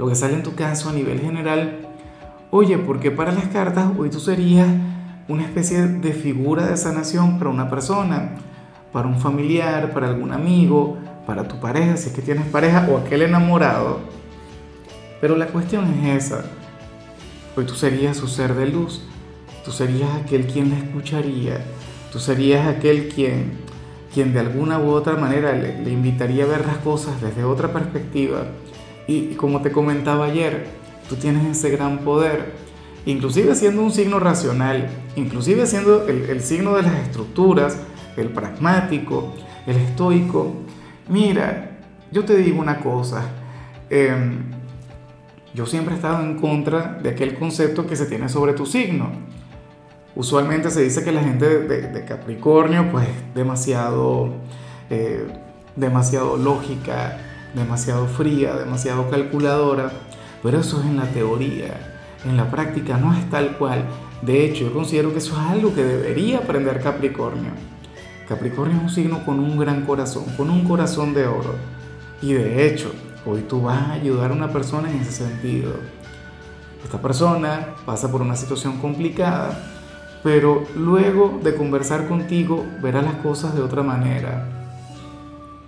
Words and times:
lo 0.00 0.08
que 0.08 0.14
sale 0.14 0.32
en 0.32 0.42
tu 0.42 0.54
caso 0.54 0.88
a 0.88 0.94
nivel 0.94 1.20
general. 1.20 1.76
Oye, 2.50 2.78
porque 2.78 3.10
para 3.10 3.32
las 3.32 3.48
cartas 3.48 3.92
hoy 3.98 4.08
tú 4.08 4.18
serías 4.18 4.66
una 5.28 5.42
especie 5.42 5.82
de 5.86 6.14
figura 6.14 6.66
de 6.66 6.78
sanación 6.78 7.38
para 7.38 7.50
una 7.50 7.68
persona, 7.68 8.30
para 8.94 9.06
un 9.06 9.20
familiar, 9.20 9.92
para 9.92 10.08
algún 10.08 10.32
amigo, 10.32 10.96
para 11.26 11.46
tu 11.46 11.60
pareja, 11.60 11.98
si 11.98 12.08
es 12.08 12.14
que 12.14 12.22
tienes 12.22 12.46
pareja 12.46 12.88
o 12.90 12.96
aquel 12.96 13.20
enamorado. 13.20 14.00
Pero 15.20 15.36
la 15.36 15.48
cuestión 15.48 15.84
es 15.92 16.24
esa. 16.24 16.44
Hoy 17.54 17.66
tú 17.66 17.74
serías 17.74 18.16
su 18.16 18.26
ser 18.26 18.54
de 18.54 18.68
luz, 18.68 19.02
tú 19.66 19.70
serías 19.70 20.08
aquel 20.14 20.46
quien 20.46 20.70
la 20.70 20.78
escucharía, 20.78 21.62
tú 22.10 22.18
serías 22.18 22.66
aquel 22.66 23.10
quien 23.10 23.68
quien 24.14 24.32
de 24.32 24.40
alguna 24.40 24.78
u 24.78 24.90
otra 24.90 25.16
manera 25.16 25.52
le, 25.52 25.90
invitaría 25.90 26.44
a 26.44 26.46
ver 26.46 26.66
las 26.66 26.78
cosas 26.78 27.20
desde 27.20 27.44
otra 27.44 27.72
perspectiva. 27.72 28.46
Y, 29.10 29.34
como 29.34 29.60
te 29.60 29.72
comentaba 29.72 30.26
ayer, 30.26 30.66
tú 31.08 31.16
tienes 31.16 31.44
ese 31.44 31.70
gran 31.70 31.98
poder, 31.98 32.52
inclusive 33.06 33.56
siendo 33.56 33.82
un 33.82 33.90
signo 33.90 34.20
racional, 34.20 34.88
inclusive 35.16 35.66
siendo 35.66 36.06
el, 36.06 36.40
signo 36.40 36.76
de 36.76 36.82
las 36.82 36.94
estructuras, 37.00 37.76
el 38.16 38.28
pragmático, 38.28 39.34
el 39.66 39.78
estoico. 39.78 40.54
Mira, 41.08 41.80
yo 42.12 42.24
te 42.24 42.36
digo 42.36 42.60
una 42.60 42.78
cosa, 42.78 43.24
em, 43.88 44.44
yo 45.54 45.66
siempre 45.66 45.94
he 45.94 45.96
estado 45.96 46.22
en 46.22 46.38
contra 46.38 47.00
de 47.02 47.10
aquel 47.10 47.34
concepto 47.34 47.88
que 47.88 47.96
se 47.96 48.06
tiene 48.06 48.28
sobre 48.28 48.52
tu 48.52 48.64
signo 48.64 49.10
Usualmente 50.16 50.70
se 50.70 50.82
dice 50.82 51.04
que 51.04 51.12
la 51.12 51.22
gente 51.22 51.46
de, 51.46 52.04
Capricornio 52.04 52.90
pues 52.90 53.06
demasiado, 53.34 54.34
eh, 54.90 55.26
demasiado 55.76 56.36
lógica, 56.36 57.18
demasiado 57.54 58.06
fría, 58.06 58.54
demasiado 58.54 59.10
calculadora, 59.10 59.90
pero 60.42 60.60
eso 60.60 60.80
es 60.80 60.86
en 60.86 60.96
la 60.96 61.06
teoría, 61.06 61.74
en 62.24 62.36
la 62.36 62.50
práctica 62.50 62.96
no 62.98 63.12
es 63.12 63.28
tal 63.30 63.56
cual. 63.56 63.84
De 64.22 64.44
hecho, 64.44 64.64
yo 64.64 64.72
considero 64.72 65.12
que 65.12 65.18
eso 65.18 65.32
es 65.32 65.50
algo 65.50 65.74
que 65.74 65.82
debería 65.82 66.38
aprender 66.38 66.80
Capricornio. 66.82 67.50
Capricornio 68.28 68.76
es 68.76 68.82
un 68.82 68.90
signo 68.90 69.24
con 69.24 69.40
un 69.40 69.58
gran 69.58 69.84
corazón, 69.84 70.24
con 70.36 70.50
un 70.50 70.64
corazón 70.64 71.14
de 71.14 71.26
oro. 71.26 71.54
Y 72.22 72.34
de 72.34 72.66
hecho, 72.66 72.92
hoy 73.24 73.40
tú 73.42 73.62
vas 73.62 73.78
a 73.78 73.92
ayudar 73.92 74.30
a 74.30 74.34
una 74.34 74.52
persona 74.52 74.90
en 74.90 74.98
ese 74.98 75.12
sentido. 75.12 75.72
Esta 76.84 77.00
persona 77.00 77.68
pasa 77.86 78.10
por 78.10 78.22
una 78.22 78.36
situación 78.36 78.78
complicada 78.78 79.58
pero 80.22 80.64
luego 80.76 81.40
de 81.42 81.54
conversar 81.54 82.06
contigo 82.06 82.66
verás 82.82 83.04
las 83.04 83.14
cosas 83.16 83.54
de 83.54 83.62
otra 83.62 83.82
manera. 83.82 84.46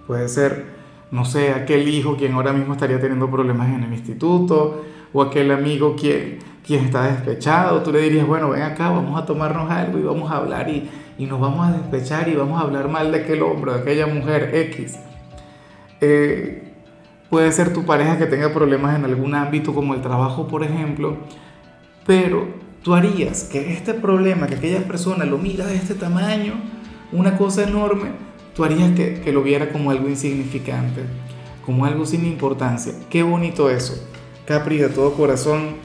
Puede 0.07 0.29
ser, 0.29 0.82
no 1.13 1.27
sé, 1.27 1.53
aquel 1.53 1.87
hijo 1.89 2.17
quien 2.17 2.33
ahora 2.33 2.55
mismo 2.55 2.73
estaría 2.73 2.99
teniendo 2.99 3.31
problemas 3.31 3.69
en 3.69 3.85
el 3.85 3.93
instituto, 3.93 4.83
o 5.13 5.23
aquel 5.23 5.51
amigo 5.51 5.95
quien, 5.95 6.39
quien 6.67 6.87
está 6.87 7.03
despechado. 7.03 7.83
Tú 7.83 7.93
le 7.93 8.01
dirías, 8.01 8.27
bueno, 8.27 8.49
ven 8.49 8.63
acá, 8.63 8.89
vamos 8.91 9.21
a 9.21 9.27
tomarnos 9.27 9.71
algo 9.71 9.99
y 9.99 10.03
vamos 10.03 10.33
a 10.33 10.39
hablar 10.39 10.71
y, 10.71 10.89
y 11.19 11.27
nos 11.27 11.39
vamos 11.39 11.69
a 11.69 11.73
despechar 11.73 12.29
y 12.29 12.35
vamos 12.35 12.59
a 12.59 12.65
hablar 12.65 12.89
mal 12.89 13.13
de 13.13 13.19
aquel 13.19 13.43
hombre, 13.43 13.75
de 13.75 13.81
aquella 13.81 14.07
mujer 14.07 14.51
X. 14.55 14.99
Eh, 16.01 16.73
puede 17.29 17.53
ser 17.53 17.75
tu 17.75 17.85
pareja 17.85 18.17
que 18.17 18.25
tenga 18.25 18.49
problemas 18.49 18.97
en 18.97 19.05
algún 19.05 19.35
ámbito 19.35 19.75
como 19.75 19.93
el 19.93 20.01
trabajo, 20.01 20.49
por 20.49 20.65
ejemplo, 20.65 21.19
pero 22.07 22.47
tú 22.83 22.95
harías 22.95 23.45
que 23.45 23.75
este 23.75 23.93
problema, 23.93 24.47
que 24.47 24.55
aquella 24.55 24.81
persona 24.89 25.27
lo 25.27 25.37
mira 25.37 25.67
de 25.67 25.77
este 25.77 25.95
tamaño, 25.95 26.55
una 27.13 27.37
cosa 27.37 27.65
enorme, 27.65 28.13
tú 28.55 28.65
harías 28.65 28.93
que, 28.93 29.33
lo 29.33 29.43
viera 29.43 29.71
como 29.71 29.91
algo 29.91 30.09
insignificante, 30.09 31.03
como 31.65 31.85
algo 31.85 32.07
sin 32.07 32.25
importancia. 32.27 32.93
Qué 33.11 33.23
bonito 33.23 33.71
eso. 33.71 34.07
Capri, 34.47 34.79
de 34.79 34.89
todo 34.89 35.15
corazón, 35.15 35.77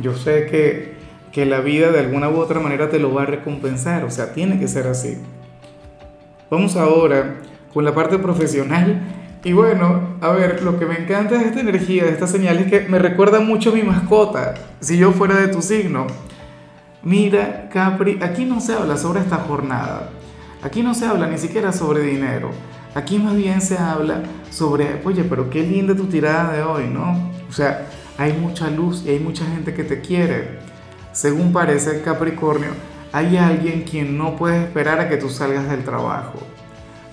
yo 0.00 0.16
sé 0.16 0.46
que, 0.46 0.94
que 1.32 1.46
la 1.46 1.60
vida 1.60 1.90
de 1.90 2.00
alguna 2.00 2.28
u 2.28 2.36
otra 2.38 2.60
manera 2.60 2.88
te 2.88 2.98
lo 2.98 3.12
va 3.12 3.22
a 3.22 3.26
recompensar, 3.26 4.04
o 4.04 4.10
sea, 4.10 4.32
tiene 4.32 4.58
que 4.58 4.68
ser 4.68 4.86
así. 4.86 5.18
Vamos 6.50 6.76
ahora 6.76 7.40
con 7.72 7.84
la 7.84 7.94
parte 7.94 8.18
profesional 8.18 9.00
y 9.44 9.52
bueno, 9.52 10.16
a 10.20 10.30
ver, 10.30 10.62
lo 10.62 10.78
que 10.78 10.86
me 10.86 10.98
encanta 10.98 11.36
de 11.36 11.46
esta 11.46 11.60
energía, 11.60 12.04
de 12.04 12.10
esta 12.10 12.28
señal, 12.28 12.58
es 12.58 12.70
que 12.70 12.88
me 12.88 12.98
recuerda 12.98 13.40
mucho 13.40 13.70
a 13.70 13.74
mi 13.74 13.82
mascota, 13.82 14.54
si 14.78 14.96
yo 14.96 15.10
fuera 15.12 15.34
de 15.34 15.48
tu 15.48 15.62
signo. 15.62 16.06
Mira, 17.02 17.68
Capri, 17.72 18.20
aquí 18.22 18.44
no 18.44 18.60
se 18.60 18.74
habla 18.74 18.96
sobre 18.96 19.20
esta 19.20 19.38
jornada, 19.38 20.10
aquí 20.62 20.82
no 20.82 20.94
se 20.94 21.06
habla 21.06 21.26
ni 21.26 21.38
siquiera 21.38 21.72
sobre 21.72 22.02
dinero, 22.02 22.50
aquí 22.94 23.18
más 23.18 23.36
bien 23.36 23.60
se 23.60 23.78
habla 23.78 24.22
sobre, 24.50 25.00
oye, 25.04 25.24
pero 25.24 25.50
qué 25.50 25.62
linda 25.62 25.94
tu 25.94 26.06
tirada 26.06 26.52
de 26.52 26.62
hoy, 26.62 26.88
¿no? 26.88 27.30
O 27.48 27.52
sea, 27.52 27.86
hay 28.18 28.32
mucha 28.32 28.70
luz 28.70 29.04
y 29.06 29.10
hay 29.10 29.18
mucha 29.18 29.44
gente 29.46 29.74
que 29.74 29.84
te 29.84 30.00
quiere. 30.00 30.58
Según 31.12 31.52
parece 31.52 32.02
Capricornio, 32.02 32.70
hay 33.12 33.36
alguien 33.36 33.82
quien 33.82 34.16
no 34.16 34.36
puede 34.36 34.62
esperar 34.62 35.00
a 35.00 35.08
que 35.08 35.16
tú 35.18 35.28
salgas 35.28 35.68
del 35.68 35.84
trabajo 35.84 36.38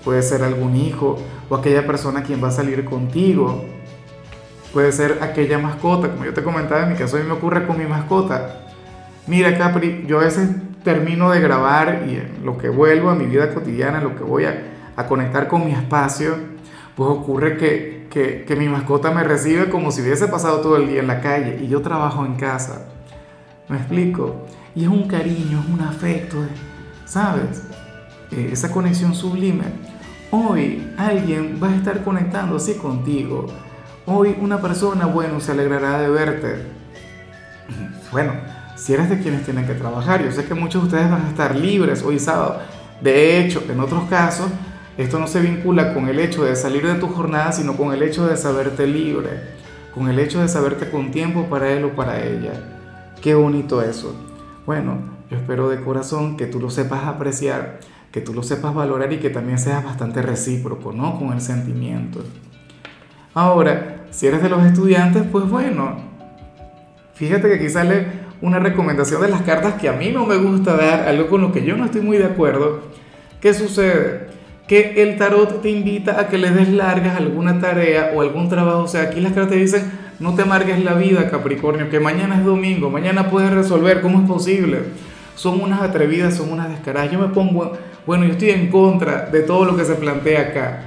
puede 0.04 0.22
ser 0.22 0.42
algún 0.42 0.76
hijo 0.76 1.18
o 1.48 1.54
aquella 1.54 1.86
persona 1.86 2.22
quien 2.22 2.42
va 2.42 2.48
a 2.48 2.52
salir 2.52 2.84
contigo, 2.84 3.64
puede 4.72 4.92
ser 4.92 5.18
aquella 5.22 5.58
mascota, 5.58 6.10
como 6.10 6.24
yo 6.24 6.34
te 6.34 6.42
comentaba 6.42 6.84
en 6.84 6.90
mi 6.90 6.94
caso, 6.96 7.16
a 7.16 7.20
mí 7.20 7.26
me 7.26 7.34
ocurre 7.34 7.66
con 7.66 7.78
mi 7.78 7.86
mascota. 7.86 8.62
Mira 9.26 9.56
Capri, 9.58 10.04
yo 10.06 10.20
a 10.20 10.24
veces 10.24 10.50
termino 10.82 11.30
de 11.30 11.40
grabar 11.40 12.04
y 12.08 12.16
en 12.16 12.44
lo 12.44 12.58
que 12.58 12.68
vuelvo 12.68 13.10
a 13.10 13.14
mi 13.14 13.26
vida 13.26 13.52
cotidiana, 13.52 13.98
en 13.98 14.04
lo 14.04 14.16
que 14.16 14.24
voy 14.24 14.44
a, 14.44 14.62
a 14.96 15.06
conectar 15.06 15.48
con 15.48 15.64
mi 15.64 15.72
espacio, 15.72 16.36
pues 16.96 17.10
ocurre 17.10 17.56
que, 17.56 18.06
que, 18.10 18.44
que 18.44 18.56
mi 18.56 18.68
mascota 18.68 19.10
me 19.10 19.24
recibe 19.24 19.68
como 19.68 19.92
si 19.92 20.02
hubiese 20.02 20.28
pasado 20.28 20.60
todo 20.60 20.76
el 20.76 20.88
día 20.88 21.00
en 21.00 21.06
la 21.06 21.20
calle 21.20 21.58
y 21.60 21.68
yo 21.68 21.80
trabajo 21.80 22.24
en 22.24 22.34
casa. 22.34 22.88
¿Me 23.68 23.76
explico? 23.76 24.46
Y 24.74 24.84
es 24.84 24.88
un 24.88 25.06
cariño, 25.06 25.60
es 25.60 25.72
un 25.72 25.80
afecto, 25.80 26.36
¿sabes? 27.04 27.68
Eh, 28.32 28.50
esa 28.52 28.70
conexión 28.70 29.14
sublime. 29.14 29.64
Hoy 30.30 30.92
alguien 30.96 31.60
va 31.62 31.68
a 31.68 31.74
estar 31.74 32.04
conectando 32.04 32.56
así 32.56 32.74
contigo. 32.74 33.46
Hoy 34.06 34.36
una 34.40 34.60
persona, 34.60 35.06
bueno, 35.06 35.40
se 35.40 35.52
alegrará 35.52 36.00
de 36.00 36.08
verte. 36.08 36.66
Bueno, 38.12 38.32
si 38.80 38.94
eres 38.94 39.10
de 39.10 39.20
quienes 39.20 39.44
tienen 39.44 39.66
que 39.66 39.74
trabajar, 39.74 40.24
yo 40.24 40.32
sé 40.32 40.46
que 40.46 40.54
muchos 40.54 40.80
de 40.82 40.88
ustedes 40.88 41.10
van 41.10 41.26
a 41.26 41.28
estar 41.28 41.54
libres 41.54 42.02
hoy 42.02 42.18
sábado. 42.18 42.60
De 43.02 43.38
hecho, 43.38 43.62
en 43.68 43.78
otros 43.78 44.04
casos, 44.08 44.46
esto 44.96 45.18
no 45.18 45.26
se 45.26 45.40
vincula 45.40 45.92
con 45.92 46.08
el 46.08 46.18
hecho 46.18 46.44
de 46.44 46.56
salir 46.56 46.86
de 46.86 46.94
tu 46.94 47.08
jornada, 47.08 47.52
sino 47.52 47.76
con 47.76 47.92
el 47.92 48.02
hecho 48.02 48.26
de 48.26 48.38
saberte 48.38 48.86
libre, 48.86 49.28
con 49.94 50.08
el 50.08 50.18
hecho 50.18 50.40
de 50.40 50.48
saberte 50.48 50.90
con 50.90 51.10
tiempo 51.10 51.44
para 51.50 51.70
él 51.70 51.84
o 51.84 51.94
para 51.94 52.24
ella. 52.24 52.52
Qué 53.20 53.34
bonito 53.34 53.82
eso. 53.82 54.16
Bueno, 54.64 54.96
yo 55.30 55.36
espero 55.36 55.68
de 55.68 55.82
corazón 55.82 56.38
que 56.38 56.46
tú 56.46 56.58
lo 56.58 56.70
sepas 56.70 57.04
apreciar 57.04 57.80
que 58.12 58.20
tú 58.20 58.34
lo 58.34 58.42
sepas 58.42 58.74
valorar 58.74 59.12
y 59.12 59.18
que 59.18 59.30
también 59.30 59.58
seas 59.58 59.84
bastante 59.84 60.20
recíproco, 60.20 60.92
¿no? 60.92 61.18
Con 61.18 61.32
el 61.32 61.40
sentimiento. 61.40 62.24
Ahora, 63.34 64.06
si 64.10 64.26
eres 64.26 64.42
de 64.42 64.48
los 64.48 64.64
estudiantes, 64.64 65.22
pues 65.30 65.48
bueno, 65.48 65.96
fíjate 67.14 67.48
que 67.48 67.54
aquí 67.54 67.68
sale 67.68 68.29
una 68.42 68.58
recomendación 68.58 69.22
de 69.22 69.28
las 69.28 69.42
cartas 69.42 69.74
que 69.74 69.88
a 69.88 69.92
mí 69.92 70.10
no 70.10 70.26
me 70.26 70.36
gusta 70.36 70.76
dar, 70.76 71.08
algo 71.08 71.28
con 71.28 71.40
lo 71.40 71.52
que 71.52 71.64
yo 71.64 71.76
no 71.76 71.84
estoy 71.84 72.00
muy 72.00 72.18
de 72.18 72.24
acuerdo. 72.24 72.80
¿Qué 73.40 73.54
sucede? 73.54 74.28
Que 74.66 75.02
el 75.02 75.16
tarot 75.16 75.62
te 75.62 75.70
invita 75.70 76.20
a 76.20 76.28
que 76.28 76.38
le 76.38 76.50
des 76.50 76.68
largas 76.68 77.16
alguna 77.16 77.60
tarea 77.60 78.12
o 78.14 78.20
algún 78.20 78.48
trabajo. 78.48 78.84
O 78.84 78.88
sea, 78.88 79.02
aquí 79.02 79.20
las 79.20 79.32
cartas 79.32 79.50
te 79.50 79.56
dicen, 79.56 79.90
no 80.20 80.34
te 80.34 80.42
amargues 80.42 80.82
la 80.84 80.94
vida, 80.94 81.30
Capricornio, 81.30 81.90
que 81.90 82.00
mañana 82.00 82.36
es 82.36 82.44
domingo, 82.44 82.90
mañana 82.90 83.30
puedes 83.30 83.52
resolver, 83.52 84.00
¿cómo 84.00 84.20
es 84.20 84.28
posible? 84.28 84.78
Son 85.34 85.60
unas 85.60 85.82
atrevidas, 85.82 86.36
son 86.36 86.52
unas 86.52 86.68
descaradas. 86.68 87.10
Yo 87.10 87.18
me 87.18 87.28
pongo 87.28 87.72
bueno, 88.06 88.24
yo 88.24 88.32
estoy 88.32 88.50
en 88.50 88.70
contra 88.70 89.26
de 89.26 89.42
todo 89.42 89.64
lo 89.64 89.76
que 89.76 89.84
se 89.84 89.94
plantea 89.94 90.40
acá. 90.40 90.82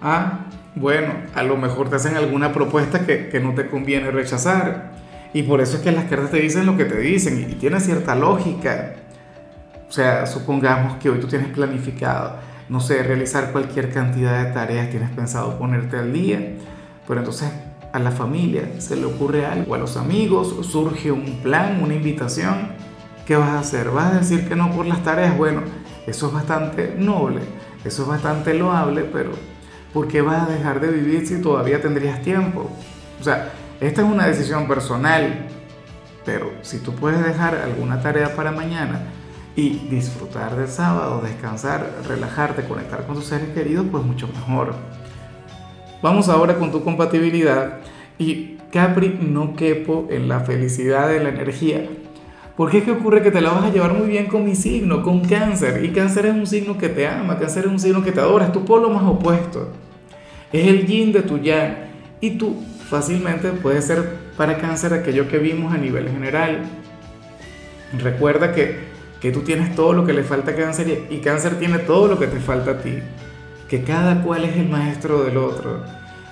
Ah, 0.00 0.46
bueno, 0.74 1.12
a 1.34 1.42
lo 1.42 1.56
mejor 1.56 1.90
te 1.90 1.96
hacen 1.96 2.16
alguna 2.16 2.52
propuesta 2.52 3.04
que, 3.04 3.28
que 3.28 3.40
no 3.40 3.54
te 3.54 3.66
conviene 3.66 4.10
rechazar. 4.10 4.92
Y 5.34 5.42
por 5.42 5.60
eso 5.60 5.76
es 5.76 5.82
que 5.82 5.90
las 5.90 6.04
cartas 6.04 6.30
te 6.30 6.38
dicen 6.38 6.64
lo 6.64 6.76
que 6.76 6.84
te 6.84 6.96
dicen 6.96 7.40
y, 7.40 7.54
tiene 7.56 7.80
cierta 7.80 8.14
lógica. 8.14 8.94
O 9.88 9.92
sea, 9.92 10.26
supongamos 10.26 10.96
que 10.98 11.10
hoy 11.10 11.18
tú 11.18 11.26
tienes 11.26 11.48
planificado, 11.48 12.36
no 12.68 12.80
sé, 12.80 13.02
realizar 13.02 13.50
cualquier 13.50 13.92
cantidad 13.92 14.44
de 14.44 14.52
tareas, 14.52 14.90
tienes 14.90 15.10
pensado 15.10 15.58
ponerte 15.58 15.98
al 15.98 16.12
día, 16.12 16.54
pero 17.06 17.20
entonces 17.20 17.50
a 17.92 17.98
la 17.98 18.12
familia 18.12 18.80
se 18.80 18.94
le 18.96 19.06
ocurre 19.06 19.44
algo, 19.44 19.74
a 19.74 19.78
los 19.78 19.96
amigos 19.96 20.54
surge 20.66 21.10
un 21.10 21.40
plan, 21.42 21.82
una 21.82 21.94
invitación, 21.94 22.68
¿qué 23.26 23.36
vas 23.36 23.50
a 23.50 23.58
hacer? 23.58 23.90
¿Vas 23.90 24.14
a 24.14 24.18
decir 24.20 24.48
que 24.48 24.54
no 24.54 24.70
por 24.70 24.86
las 24.86 25.02
tareas? 25.02 25.36
Bueno, 25.36 25.62
eso 26.06 26.28
es 26.28 26.32
bastante 26.32 26.94
noble, 26.96 27.40
eso 27.84 28.02
es 28.02 28.08
bastante 28.08 28.54
loable, 28.54 29.02
pero 29.12 29.32
¿por 29.92 30.06
qué 30.06 30.22
vas 30.22 30.48
a 30.48 30.52
dejar 30.52 30.80
de 30.80 30.88
vivir 30.88 31.26
si 31.26 31.42
todavía 31.42 31.82
tendrías 31.82 32.22
tiempo? 32.22 32.70
O 33.20 33.24
sea, 33.24 33.52
esta 33.80 34.02
es 34.02 34.08
una 34.08 34.26
decisión 34.26 34.68
personal, 34.68 35.46
pero 36.24 36.52
si 36.62 36.78
tú 36.78 36.94
puedes 36.94 37.24
dejar 37.24 37.56
alguna 37.56 38.00
tarea 38.00 38.34
para 38.34 38.50
mañana 38.50 39.02
y 39.56 39.70
disfrutar 39.90 40.56
del 40.56 40.68
sábado, 40.68 41.20
descansar, 41.22 41.90
relajarte, 42.08 42.64
conectar 42.64 43.06
con 43.06 43.16
tus 43.16 43.26
seres 43.26 43.50
queridos, 43.50 43.86
pues 43.90 44.04
mucho 44.04 44.28
mejor. 44.28 44.74
Vamos 46.02 46.28
ahora 46.28 46.56
con 46.56 46.70
tu 46.70 46.82
compatibilidad 46.82 47.78
y 48.18 48.58
Capri 48.70 49.18
no 49.20 49.54
quepo 49.54 50.08
en 50.10 50.28
la 50.28 50.40
felicidad 50.40 51.08
de 51.08 51.20
la 51.20 51.28
energía. 51.28 51.88
Porque 52.56 52.78
es 52.78 52.84
que 52.84 52.92
ocurre 52.92 53.22
que 53.22 53.32
te 53.32 53.40
la 53.40 53.50
vas 53.50 53.64
a 53.64 53.72
llevar 53.72 53.94
muy 53.94 54.08
bien 54.08 54.26
con 54.26 54.44
mi 54.44 54.54
signo, 54.54 55.02
con 55.02 55.24
cáncer. 55.24 55.84
Y 55.84 55.90
cáncer 55.90 56.26
es 56.26 56.34
un 56.34 56.46
signo 56.46 56.78
que 56.78 56.88
te 56.88 57.06
ama, 57.06 57.38
cáncer 57.38 57.64
es 57.64 57.70
un 57.70 57.80
signo 57.80 58.02
que 58.02 58.12
te 58.12 58.20
adora, 58.20 58.46
es 58.46 58.52
tu 58.52 58.64
polo 58.64 58.90
más 58.90 59.02
opuesto. 59.04 59.70
Es 60.52 60.66
el 60.68 60.86
yin 60.86 61.12
de 61.12 61.22
tu 61.22 61.38
yang. 61.38 61.93
Y 62.20 62.38
tú 62.38 62.62
fácilmente 62.88 63.50
puedes 63.50 63.84
ser 63.84 64.16
para 64.36 64.58
cáncer 64.58 64.94
aquello 64.94 65.28
que 65.28 65.38
vimos 65.38 65.74
a 65.74 65.78
nivel 65.78 66.08
general. 66.08 66.62
Recuerda 67.98 68.52
que, 68.52 68.78
que 69.20 69.30
tú 69.30 69.40
tienes 69.40 69.74
todo 69.74 69.92
lo 69.92 70.06
que 70.06 70.12
le 70.12 70.24
falta 70.24 70.52
a 70.52 70.56
cáncer 70.56 71.06
y 71.10 71.18
cáncer 71.18 71.58
tiene 71.58 71.78
todo 71.78 72.08
lo 72.08 72.18
que 72.18 72.26
te 72.26 72.40
falta 72.40 72.72
a 72.72 72.78
ti. 72.78 72.98
Que 73.68 73.82
cada 73.82 74.22
cual 74.22 74.44
es 74.44 74.56
el 74.56 74.68
maestro 74.68 75.24
del 75.24 75.36
otro. 75.36 75.82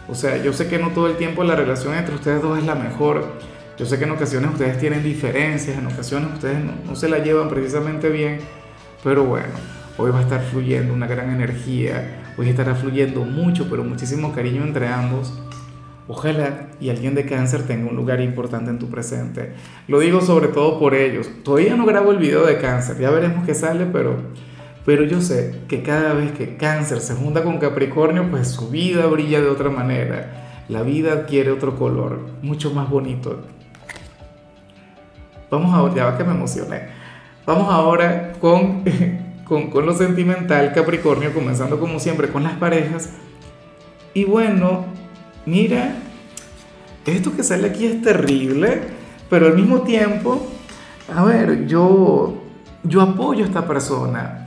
O 0.09 0.15
sea, 0.15 0.43
yo 0.43 0.53
sé 0.53 0.69
que 0.69 0.79
no 0.79 0.91
todo 0.91 1.07
el 1.07 1.17
tiempo 1.17 1.45
la 1.45 1.57
relación 1.57 1.95
entre 1.95 2.15
ustedes 2.15 2.43
dos 2.43 2.59
es 2.59 2.65
la 2.65 2.75
mejor 2.75 3.41
yo 3.79 3.87
sé 3.87 3.99
que 3.99 4.05
en 4.05 4.11
ocasiones 4.11 4.51
ustedes 4.53 4.79
tienen 4.79 5.03
diferencias, 5.03 5.79
en 5.79 5.87
ocasiones 5.87 6.35
ustedes 6.35 6.59
no, 6.87 6.95
se 6.95 7.09
la 7.09 7.19
llevan 7.19 7.49
precisamente 7.49 8.11
bien, 8.11 8.39
pero 9.03 9.25
bueno, 9.25 9.49
hoy 9.97 10.11
va 10.11 10.19
a 10.19 10.23
estar 10.23 10.43
fluyendo 10.43 10.93
una 10.93 11.07
gran 11.07 11.31
energía, 11.31 12.23
hoy 12.37 12.51
estará 12.51 12.75
fluyendo 12.75 13.25
mucho, 13.25 13.69
pero 13.71 13.83
muchísimo 13.83 14.33
cariño 14.33 14.63
entre 14.63 14.89
ambos. 14.89 15.33
Ojalá 16.13 16.67
y 16.79 16.91
alguien 16.91 17.15
de 17.15 17.25
cáncer 17.25 17.63
tenga 17.63 17.89
un 17.89 17.97
lugar 17.97 18.21
importante 18.21 18.69
en 18.71 18.79
tu 18.79 18.91
presente. 18.91 19.55
Lo 19.89 19.99
digo 19.99 20.21
sobre 20.21 20.49
todo 20.49 20.79
por 20.79 20.95
ellos. 20.95 21.27
Todavía 21.43 21.75
no 21.75 21.87
grabo 21.87 22.11
el 22.11 22.19
video 22.19 22.45
de 22.45 22.59
cáncer, 22.59 22.99
ya 22.99 23.09
veremos 23.09 23.47
qué 23.47 23.55
sale, 23.55 23.87
pero, 23.87 24.17
pero 24.85 25.05
yo 25.05 25.23
sé 25.23 25.61
que 25.69 25.83
cada 25.83 26.13
vez 26.13 26.33
que 26.33 26.59
cáncer 26.59 27.01
se 27.01 27.15
junta 27.15 27.43
con 27.43 27.57
Capricornio, 27.57 28.31
pues 28.31 28.49
su 28.49 28.69
vida 28.69 29.07
brilla 29.07 29.41
de 29.41 29.49
otra 29.49 29.71
manera. 29.71 30.65
La 30.69 30.83
vida 30.83 31.15
adquiere 31.15 31.51
otro 31.51 31.77
color, 31.77 32.19
mucho 32.43 32.75
más 32.75 32.91
bonito. 32.91 33.41
Vamos 35.51 35.73
ahora, 35.75 35.95
ya 35.95 36.05
va 36.05 36.19
que 36.19 36.25
me 36.25 36.33
emocioné. 36.33 36.89
Vamos 37.47 37.73
ahora 37.73 38.35
con, 38.39 38.85
con, 39.47 39.71
con 39.71 39.87
lo 39.87 39.95
sentimental, 39.95 40.75
Capricornio, 40.75 41.33
comenzando 41.33 41.81
como 41.81 41.99
siempre 41.99 42.29
con 42.29 42.43
las 42.43 42.59
parejas. 42.59 43.15
Y 44.13 44.25
bueno, 44.25 44.85
mira, 45.47 45.95
esto 47.07 47.35
que 47.35 47.43
sale 47.43 47.69
aquí 47.69 47.87
es 47.87 48.03
terrible, 48.03 48.83
pero 49.29 49.47
al 49.47 49.55
mismo 49.55 49.83
tiempo, 49.83 50.47
a 51.15 51.25
ver, 51.25 51.67
yo, 51.67 52.35
yo 52.85 53.01
apoyo 53.01 53.45
a 53.45 53.49
esta 53.49 53.67
persona. 53.67 54.47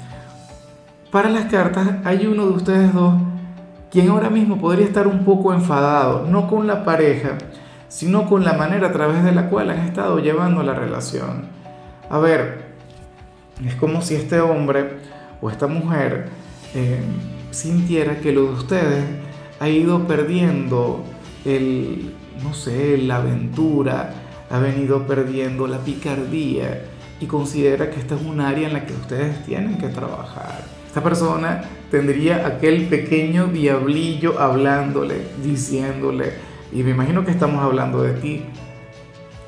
Para 1.11 1.29
las 1.29 1.45
cartas 1.45 1.87
hay 2.03 2.27
uno 2.27 2.45
de 2.47 2.53
ustedes 2.53 2.93
dos 2.93 3.13
quien 3.95 4.09
ahora 4.09 4.29
mismo 4.29 4.57
podría 4.57 4.85
estar 4.85 5.07
un 5.07 5.23
poco 5.23 5.53
enfadado, 5.53 6.27
no 6.27 6.49
con 6.49 6.67
la 6.67 6.83
pareja, 6.83 7.37
sino 7.87 8.27
con 8.27 8.43
la 8.43 8.51
manera 8.51 8.89
a 8.89 8.91
través 8.91 9.23
de 9.23 9.31
la 9.31 9.49
cual 9.49 9.69
han 9.69 9.79
estado 9.79 10.19
llevando 10.19 10.63
la 10.63 10.73
relación. 10.73 11.45
A 12.09 12.19
ver, 12.19 12.65
es 13.65 13.75
como 13.75 14.01
si 14.01 14.15
este 14.15 14.41
hombre 14.41 14.97
o 15.41 15.49
esta 15.49 15.67
mujer 15.67 16.27
eh, 16.73 16.99
sintiera 17.51 18.19
que 18.19 18.33
lo 18.33 18.43
de 18.43 18.49
ustedes 18.49 19.05
ha 19.59 19.69
ido 19.69 20.07
perdiendo 20.07 21.03
el, 21.45 22.13
no 22.43 22.53
sé, 22.53 22.97
la 22.97 23.17
aventura, 23.17 24.13
ha 24.49 24.59
venido 24.59 25.07
perdiendo 25.07 25.67
la 25.67 25.79
picardía 25.79 26.85
y 27.19 27.25
considera 27.25 27.89
que 27.89 27.99
esta 27.99 28.15
es 28.15 28.21
un 28.21 28.41
área 28.41 28.67
en 28.67 28.73
la 28.73 28.85
que 28.85 28.93
ustedes 28.93 29.43
tienen 29.45 29.77
que 29.77 29.87
trabajar. 29.87 30.63
Esta 30.87 31.03
persona 31.03 31.63
tendría 31.91 32.47
aquel 32.47 32.87
pequeño 32.87 33.47
diablillo 33.47 34.39
hablándole, 34.39 35.21
diciéndole, 35.43 36.33
y 36.71 36.83
me 36.83 36.91
imagino 36.91 37.25
que 37.25 37.31
estamos 37.31 37.63
hablando 37.63 38.01
de 38.01 38.13
ti. 38.13 38.43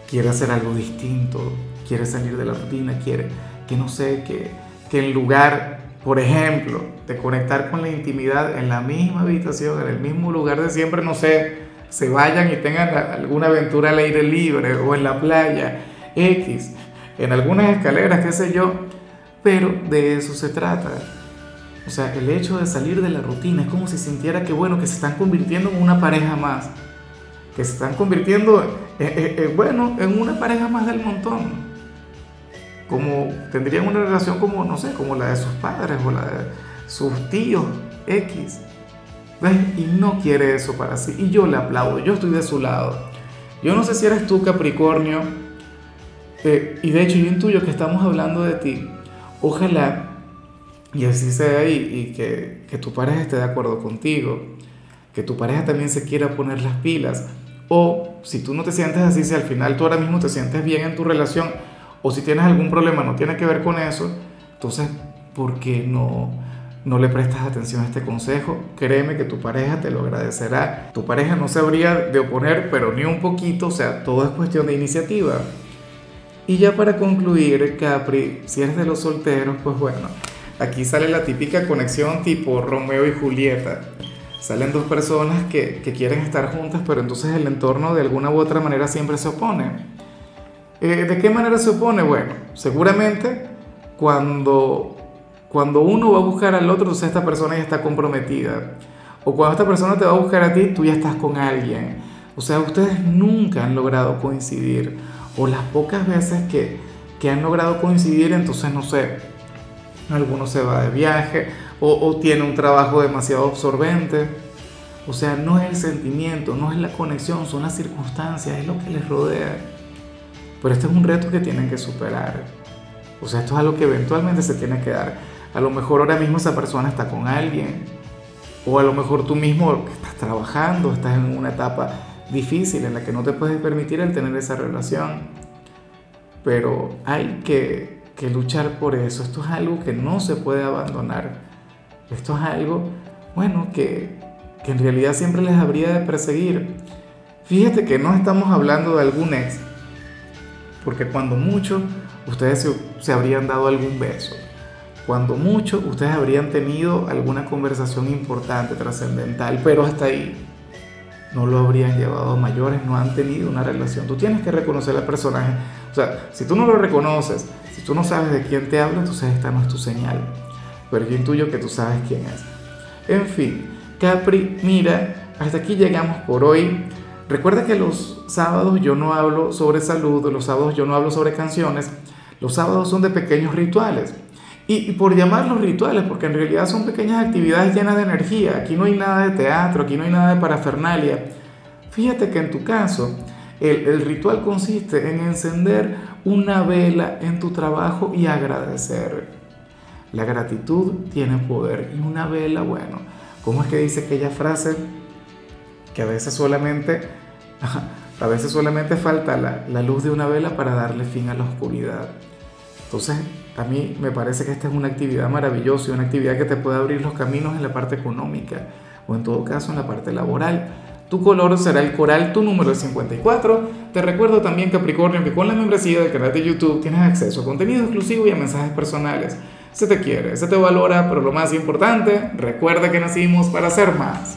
Quiere 0.10 0.30
hacer 0.30 0.51
algo 0.51 0.74
distinto, 0.74 1.51
quiere 1.88 2.06
salir 2.06 2.38
de 2.38 2.45
la 2.45 2.53
rutina, 2.53 2.98
quiere 3.00 3.27
que 3.68 3.75
no 3.75 3.89
sé, 3.89 4.24
que, 4.25 4.50
que 4.89 5.06
en 5.06 5.13
lugar, 5.13 5.76
por 6.07 6.21
ejemplo, 6.21 6.86
de 7.06 7.18
conectar 7.18 7.69
con 7.69 7.81
la 7.81 7.89
intimidad 7.89 8.57
en 8.57 8.69
la 8.69 8.80
misma 8.80 9.24
habitación, 9.24 9.81
en 9.81 9.89
el 9.89 10.00
mismo 10.00 10.31
lugar 10.31 10.62
de 10.62 10.69
siempre, 10.69 11.04
no 11.04 11.13
sé, 11.13 11.57
se 11.89 12.07
vayan 12.07 12.50
y 12.50 12.56
tengan 12.56 12.95
alguna 12.95 13.48
aventura 13.48 13.89
al 13.89 14.00
aire 14.00 14.24
libre 14.24 14.77
o 14.77 14.95
en 14.95 15.04
la 15.04 15.19
playa, 15.19 15.80
X, 16.15 16.71
en 17.18 17.33
algunas 17.33 17.75
escaleras, 17.75 18.25
qué 18.25 18.31
sé 18.31 18.54
yo, 18.54 18.86
pero 19.44 19.81
de 19.89 20.15
eso 20.15 20.33
se 20.33 20.48
trata. 20.48 20.92
O 21.86 21.89
sea, 21.89 22.15
el 22.15 22.30
hecho 22.30 22.57
de 22.57 22.68
salir 22.68 23.01
de 23.01 23.10
la 23.10 23.19
rutina 23.19 23.63
es 23.63 23.68
como 23.68 23.86
si 23.88 23.98
sintiera 23.98 24.44
que, 24.45 24.53
bueno, 24.53 24.80
que 24.80 24.88
se 24.88 24.94
están 24.94 25.15
convirtiendo 25.15 25.71
en 25.71 25.81
una 25.81 26.00
pareja 26.00 26.38
más 26.38 26.69
que 27.53 27.65
se 27.65 27.74
están 27.74 27.95
convirtiendo, 27.95 28.63
eh, 28.63 28.65
eh, 29.00 29.36
eh, 29.39 29.53
bueno, 29.53 29.98
en 30.00 30.21
una 30.21 30.39
pareja 30.39 30.69
más 30.69 30.88
del 30.88 31.03
montón. 31.03 31.68
Como 32.88 33.34
tendrían 33.51 33.88
una 33.88 34.00
relación 34.00 34.39
como, 34.39 34.63
no 34.63 34.78
sé, 34.78 34.94
como 34.94 35.16
la 35.16 35.30
de 35.30 35.36
sus 35.36 35.51
padres 35.62 35.98
o 36.06 36.12
la 36.12 36.22
de 36.22 36.45
sus 36.88 37.30
tíos 37.30 37.66
X. 38.07 38.62
¿Ves? 39.42 39.56
Y 39.78 39.81
no 40.00 40.19
quiere 40.19 40.56
eso 40.56 40.74
para 40.74 40.98
sí. 40.98 41.16
Y 41.18 41.30
yo 41.30 41.45
le 41.45 41.57
aplaudo, 41.57 42.00
yo 42.00 42.13
estoy 42.13 42.31
de 42.31 42.42
su 42.42 42.60
lado. 42.60 42.98
Yo 43.62 43.75
no 43.75 43.84
sé 43.84 43.94
si 43.94 44.06
eres 44.06 44.25
tú, 44.28 44.42
Capricornio, 44.44 45.22
y 46.44 46.92
de 46.92 47.01
hecho 47.01 47.18
yo 47.18 47.25
intuyo 47.25 47.63
que 47.63 47.72
estamos 47.72 48.04
hablando 48.04 48.44
de 48.44 48.54
ti. 48.54 48.88
Ojalá, 49.42 50.12
y 50.94 51.06
así 51.06 51.31
sea, 51.31 51.68
y, 51.68 51.74
y 51.74 52.13
que, 52.16 52.66
que 52.69 52.78
tu 52.78 52.94
pareja 52.94 53.22
esté 53.22 53.36
de 53.36 53.44
acuerdo 53.44 53.80
contigo, 53.81 54.42
que 55.13 55.24
tu 55.24 55.36
pareja 55.36 55.66
también 55.66 55.89
se 55.89 56.04
quiera 56.04 56.36
poner 56.36 56.62
las 56.62 56.75
pilas 56.78 57.25
o 57.69 58.19
si 58.24 58.44
tú 58.44 58.54
no 58.54 58.63
te 58.63 58.72
sientes 58.72 59.01
así, 59.01 59.24
si 59.24 59.34
al 59.36 59.42
final 59.42 59.78
tú 59.78 59.84
ahora 59.84 59.98
mismo 59.98 60.19
te 60.19 60.29
sientes 60.29 60.63
bien 60.63 60.84
en 60.84 60.96
tu 60.96 61.03
relación, 61.03 61.50
o 62.01 62.12
si 62.12 62.22
tienes 62.22 62.46
algún 62.46 62.70
problema, 62.70 63.04
no 63.04 63.16
tiene 63.16 63.38
que 63.38 63.46
ver 63.46 63.63
con 63.63 63.80
eso, 63.80 64.12
entonces, 64.54 64.89
¿por 65.36 65.60
qué 65.60 65.86
no, 65.88 66.32
no 66.86 67.00
le 67.00 67.10
prestas 67.10 67.42
atención 67.42 67.82
a 67.82 67.86
este 67.86 68.01
consejo? 68.01 68.58
Créeme 68.77 69.18
que 69.18 69.24
tu 69.24 69.39
pareja 69.39 69.80
te 69.80 69.92
lo 69.92 70.01
agradecerá. 70.01 70.92
Tu 70.94 71.06
pareja 71.06 71.36
no 71.36 71.48
se 71.48 71.60
habría 71.60 71.96
de 71.96 72.20
oponer, 72.20 72.70
pero 72.72 72.94
ni 72.94 73.04
un 73.04 73.20
poquito, 73.20 73.68
o 73.68 73.72
sea, 73.72 74.04
todo 74.04 74.24
es 74.24 74.30
cuestión 74.32 74.66
de 74.68 74.74
iniciativa. 74.74 75.42
Y 76.48 76.58
ya 76.58 76.75
para 76.75 76.98
concluir, 76.98 77.77
Capri, 77.77 78.42
si 78.46 78.62
eres 78.62 78.77
de 78.77 78.86
los 78.86 79.01
solteros, 79.01 79.58
pues 79.63 79.77
bueno, 79.77 80.08
aquí 80.60 80.86
sale 80.86 81.10
la 81.10 81.24
típica 81.24 81.68
conexión 81.68 82.24
tipo 82.24 82.62
Romeo 82.62 83.06
y 83.06 83.12
Julieta 83.12 83.82
salen 84.48 84.72
dos 84.72 84.86
personas 84.86 85.44
que, 85.51 85.82
quieren 85.96 86.20
estar 86.20 86.54
juntas, 86.54 86.82
pero 86.88 87.01
entonces 87.01 87.36
el 87.36 87.48
entorno 87.48 87.94
de 87.94 88.01
alguna 88.01 88.30
u 88.30 88.38
otra 88.38 88.62
manera 88.62 88.88
siempre 88.88 89.18
se 89.18 89.27
opone. 89.27 89.72
Eh, 90.79 91.05
¿De 91.05 91.17
qué 91.17 91.29
manera 91.29 91.57
se 91.57 91.72
opone? 91.72 92.03
Bueno, 92.03 92.34
seguramente 92.53 93.48
cuando, 93.98 94.96
cuando 95.50 95.81
uno 95.81 96.12
va 96.12 96.19
a 96.19 96.22
buscar 96.22 96.53
al 96.55 96.69
otro, 96.69 96.86
entonces 96.86 97.07
esta 97.07 97.25
persona 97.25 97.57
ya 97.57 97.63
está 97.63 97.81
comprometida. 97.81 98.74
O 99.25 99.34
cuando 99.34 99.53
esta 99.53 99.67
persona 99.67 99.98
te 99.98 100.05
va 100.05 100.12
a 100.12 100.19
buscar 100.19 100.43
a 100.43 100.53
ti, 100.53 100.67
tú 100.67 100.86
ya 100.86 100.93
estás 100.93 101.15
con 101.15 101.38
alguien. 101.38 101.98
O 102.36 102.41
sea, 102.41 102.60
ustedes 102.60 103.00
nunca 103.00 103.65
han 103.65 103.75
logrado 103.75 104.22
coincidir. 104.22 105.00
O 105.38 105.48
las 105.48 105.62
pocas 105.74 106.07
veces 106.07 106.48
que, 106.50 106.79
que 107.19 107.29
han 107.29 107.41
logrado 107.41 107.81
coincidir, 107.81 108.31
entonces 108.31 108.74
no 108.74 108.84
sé, 108.84 109.17
alguno 110.10 110.48
se 110.48 110.62
va 110.62 110.84
de 110.84 110.89
viaje 110.91 111.48
o, 111.79 112.17
tiene 112.17 112.41
un 112.41 112.55
trabajo 112.55 113.01
demasiado 113.01 113.48
absorbente. 113.48 114.27
O 115.07 115.13
sea, 115.13 115.36
no 115.36 115.60
es 115.60 115.69
el 115.69 115.75
sentimiento, 115.75 116.55
no 116.55 116.72
es 116.72 116.77
la 116.77 116.89
conexión, 116.89 117.46
son 117.46 117.62
las 117.62 117.75
circunstancias, 117.75 118.57
es 118.57 118.67
lo 118.67 118.77
que 118.79 118.89
les 118.89 119.07
rodea. 119.07 119.57
Pero 120.67 120.75
este 120.75 120.88
es 120.88 120.93
un 120.93 121.03
reto 121.05 121.31
que 121.31 121.39
tienen 121.39 121.69
que 121.69 121.77
superar. 121.77 122.43
O 123.21 123.25
sea, 123.25 123.39
esto 123.39 123.53
es 123.53 123.59
algo 123.62 123.77
que 123.77 123.86
eventualmente 123.86 124.41
se 124.41 124.53
tiene 124.53 124.81
que 124.81 124.89
dar. 124.89 125.13
A 125.53 125.62
lo 125.62 125.69
mejor 125.69 126.01
ahora 126.01 126.17
mismo 126.17 126.36
esa 126.36 126.53
persona 126.53 126.89
está 126.89 127.07
con 127.07 127.25
alguien. 127.25 127.86
O 128.65 128.77
a 128.77 128.83
lo 128.83 128.91
mejor 128.91 129.25
tú 129.25 129.33
mismo 129.33 129.86
estás 129.89 130.15
trabajando, 130.15 130.91
estás 130.91 131.15
en 131.15 131.38
una 131.38 131.51
etapa 131.51 131.89
difícil 132.33 132.83
en 132.83 132.95
la 132.95 133.05
que 133.05 133.13
no 133.13 133.24
te 133.24 133.31
puedes 133.31 133.55
permitir 133.62 134.01
el 134.01 134.12
tener 134.12 134.36
esa 134.36 134.57
relación. 134.57 135.29
Pero 136.43 136.97
hay 137.05 137.39
que, 137.45 138.01
que 138.17 138.29
luchar 138.29 138.71
por 138.71 138.93
eso. 138.93 139.24
Esto 139.24 139.45
es 139.45 139.50
algo 139.50 139.79
que 139.86 139.93
no 139.93 140.19
se 140.19 140.36
puede 140.36 140.65
abandonar. 140.65 141.36
Esto 142.12 142.36
es 142.36 142.43
algo, 142.43 142.89
bueno, 143.36 143.69
que, 143.74 144.19
que 144.65 144.74
en 144.74 144.79
realidad 144.79 145.13
siempre 145.13 145.41
les 145.43 145.55
habría 145.55 145.93
de 145.93 146.05
perseguir. 146.05 146.75
Fíjate 147.45 147.86
que 147.86 147.97
no 147.97 148.13
estamos 148.13 148.51
hablando 148.51 148.97
de 148.97 149.03
algún 149.03 149.33
ex, 149.33 149.62
porque 150.88 151.06
cuando 151.06 151.36
mucho 151.36 151.82
ustedes 152.27 152.62
se, 152.62 152.74
se 153.01 153.12
habrían 153.12 153.46
dado 153.46 153.67
algún 153.67 154.00
beso, 154.00 154.38
cuando 155.06 155.36
mucho 155.36 155.84
ustedes 155.86 156.13
habrían 156.13 156.50
tenido 156.50 157.10
alguna 157.10 157.44
conversación 157.44 158.08
importante, 158.08 158.74
trascendental, 158.74 159.60
pero 159.65 159.86
hasta 159.86 160.06
ahí 160.06 160.34
no 161.34 161.46
lo 161.46 161.58
habrían 161.58 161.98
llevado 161.98 162.32
a 162.32 162.36
mayores, 162.38 162.86
no 162.86 162.96
han 162.96 163.13
tenido 163.15 163.50
una 163.50 163.63
relación. 163.63 164.08
Tú 164.08 164.15
tienes 164.15 164.41
que 164.44 164.50
reconocer 164.50 164.96
al 164.96 165.03
personaje. 165.03 165.51
O 165.91 165.94
sea, 165.94 166.29
si 166.32 166.46
tú 166.46 166.56
no 166.56 166.65
lo 166.65 166.77
reconoces, 166.77 167.48
si 167.75 167.82
tú 167.82 167.94
no 167.94 168.06
sabes 168.06 168.32
de 168.32 168.44
quién 168.44 168.70
te 168.70 168.79
habla, 168.79 169.00
entonces 169.00 169.36
esta 169.36 169.51
no 169.51 169.63
es 169.63 169.67
tu 169.67 169.77
señal. 169.77 170.22
Pero 170.89 171.06
yo 171.06 171.17
intuyo 171.17 171.51
que 171.51 171.58
tú 171.58 171.67
sabes 171.67 172.00
quién 172.08 172.22
es. 172.22 172.46
En 173.10 173.25
fin, 173.25 173.72
Capri, 174.00 174.58
mira, 174.63 175.34
hasta 175.38 175.58
aquí 175.58 175.75
llegamos 175.75 176.15
por 176.20 176.46
hoy. 176.46 176.86
Recuerda 177.29 177.65
que 177.65 177.75
los 177.75 178.24
sábados 178.27 178.79
yo 178.81 178.96
no 178.96 179.13
hablo 179.13 179.51
sobre 179.51 179.81
salud, 179.81 180.31
los 180.31 180.46
sábados 180.46 180.75
yo 180.75 180.86
no 180.86 180.96
hablo 180.96 181.12
sobre 181.12 181.34
canciones, 181.34 181.91
los 182.39 182.53
sábados 182.53 182.89
son 182.89 183.01
de 183.01 183.10
pequeños 183.10 183.53
rituales. 183.53 184.13
Y, 184.69 184.91
por 184.93 185.15
llamarlos 185.15 185.62
rituales, 185.62 186.03
porque 186.03 186.25
en 186.25 186.34
realidad 186.34 186.67
son 186.67 186.86
pequeñas 186.86 187.25
actividades 187.25 187.74
llenas 187.74 187.96
de 187.96 188.03
energía. 188.03 188.57
Aquí 188.57 188.75
no 188.75 188.84
hay 188.84 188.98
nada 188.98 189.29
de 189.29 189.38
teatro, 189.38 189.84
aquí 189.84 189.96
no 189.96 190.03
hay 190.03 190.12
nada 190.12 190.36
de 190.36 190.41
parafernalia. 190.41 191.25
Fíjate 191.91 192.29
que 192.29 192.39
en 192.39 192.51
tu 192.51 192.65
caso, 192.65 193.17
el, 193.62 193.88
el 193.88 194.01
ritual 194.01 194.43
consiste 194.43 195.10
en 195.10 195.22
encender 195.22 195.96
una 196.25 196.63
vela 196.63 197.17
en 197.22 197.39
tu 197.39 197.51
trabajo 197.51 198.12
y 198.13 198.27
agradecer. 198.27 199.29
La 200.12 200.25
gratitud 200.25 200.93
tiene 201.13 201.38
poder 201.38 201.93
y 201.96 202.00
una 202.00 202.27
vela, 202.27 202.62
bueno, 202.62 203.00
¿cómo 203.43 203.62
es 203.62 203.69
que 203.69 203.77
dice 203.77 204.05
aquella 204.05 204.29
frase? 204.29 204.75
Que 205.93 206.01
a 206.01 206.05
veces 206.05 206.34
solamente, 206.34 207.01
a 208.19 208.27
veces 208.27 208.51
solamente 208.51 208.95
falta 208.95 209.37
la, 209.37 209.65
la 209.69 209.81
luz 209.81 210.03
de 210.03 210.11
una 210.11 210.27
vela 210.27 210.55
para 210.55 210.73
darle 210.73 211.05
fin 211.05 211.29
a 211.29 211.33
la 211.33 211.43
oscuridad. 211.43 212.09
Entonces, 212.85 213.17
a 213.57 213.63
mí 213.63 213.97
me 213.99 214.11
parece 214.11 214.45
que 214.45 214.51
esta 214.51 214.67
es 214.67 214.73
una 214.73 214.87
actividad 214.87 215.29
maravillosa 215.29 215.89
y 215.89 215.93
una 215.93 216.03
actividad 216.03 216.37
que 216.37 216.45
te 216.45 216.55
puede 216.55 216.77
abrir 216.77 217.01
los 217.01 217.13
caminos 217.13 217.55
en 217.55 217.63
la 217.63 217.73
parte 217.73 217.95
económica 217.95 218.67
o 219.07 219.15
en 219.15 219.23
todo 219.23 219.43
caso 219.43 219.71
en 219.71 219.77
la 219.77 219.87
parte 219.87 220.11
laboral. 220.11 220.69
Tu 221.09 221.23
color 221.23 221.57
será 221.57 221.81
el 221.81 221.93
coral, 221.93 222.33
tu 222.33 222.43
número 222.43 222.71
es 222.71 222.79
54. 222.79 223.69
Te 223.93 224.01
recuerdo 224.01 224.41
también, 224.41 224.69
Capricornio, 224.69 225.23
que 225.23 225.33
con 225.33 225.47
la 225.47 225.53
membresía 225.53 226.01
del 226.01 226.11
canal 226.11 226.33
de 226.33 226.43
YouTube 226.43 226.81
tienes 226.81 226.99
acceso 226.99 227.41
a 227.41 227.45
contenido 227.45 227.83
exclusivo 227.83 228.27
y 228.27 228.31
a 228.31 228.35
mensajes 228.35 228.71
personales. 228.71 229.37
Se 229.71 229.87
te 229.87 230.01
quiere, 230.01 230.35
se 230.35 230.47
te 230.47 230.55
valora, 230.57 231.07
pero 231.07 231.21
lo 231.21 231.31
más 231.31 231.53
importante, 231.53 232.31
recuerda 232.35 232.91
que 232.91 232.99
nacimos 232.99 233.47
para 233.47 233.69
ser 233.69 233.95
más. 233.95 234.35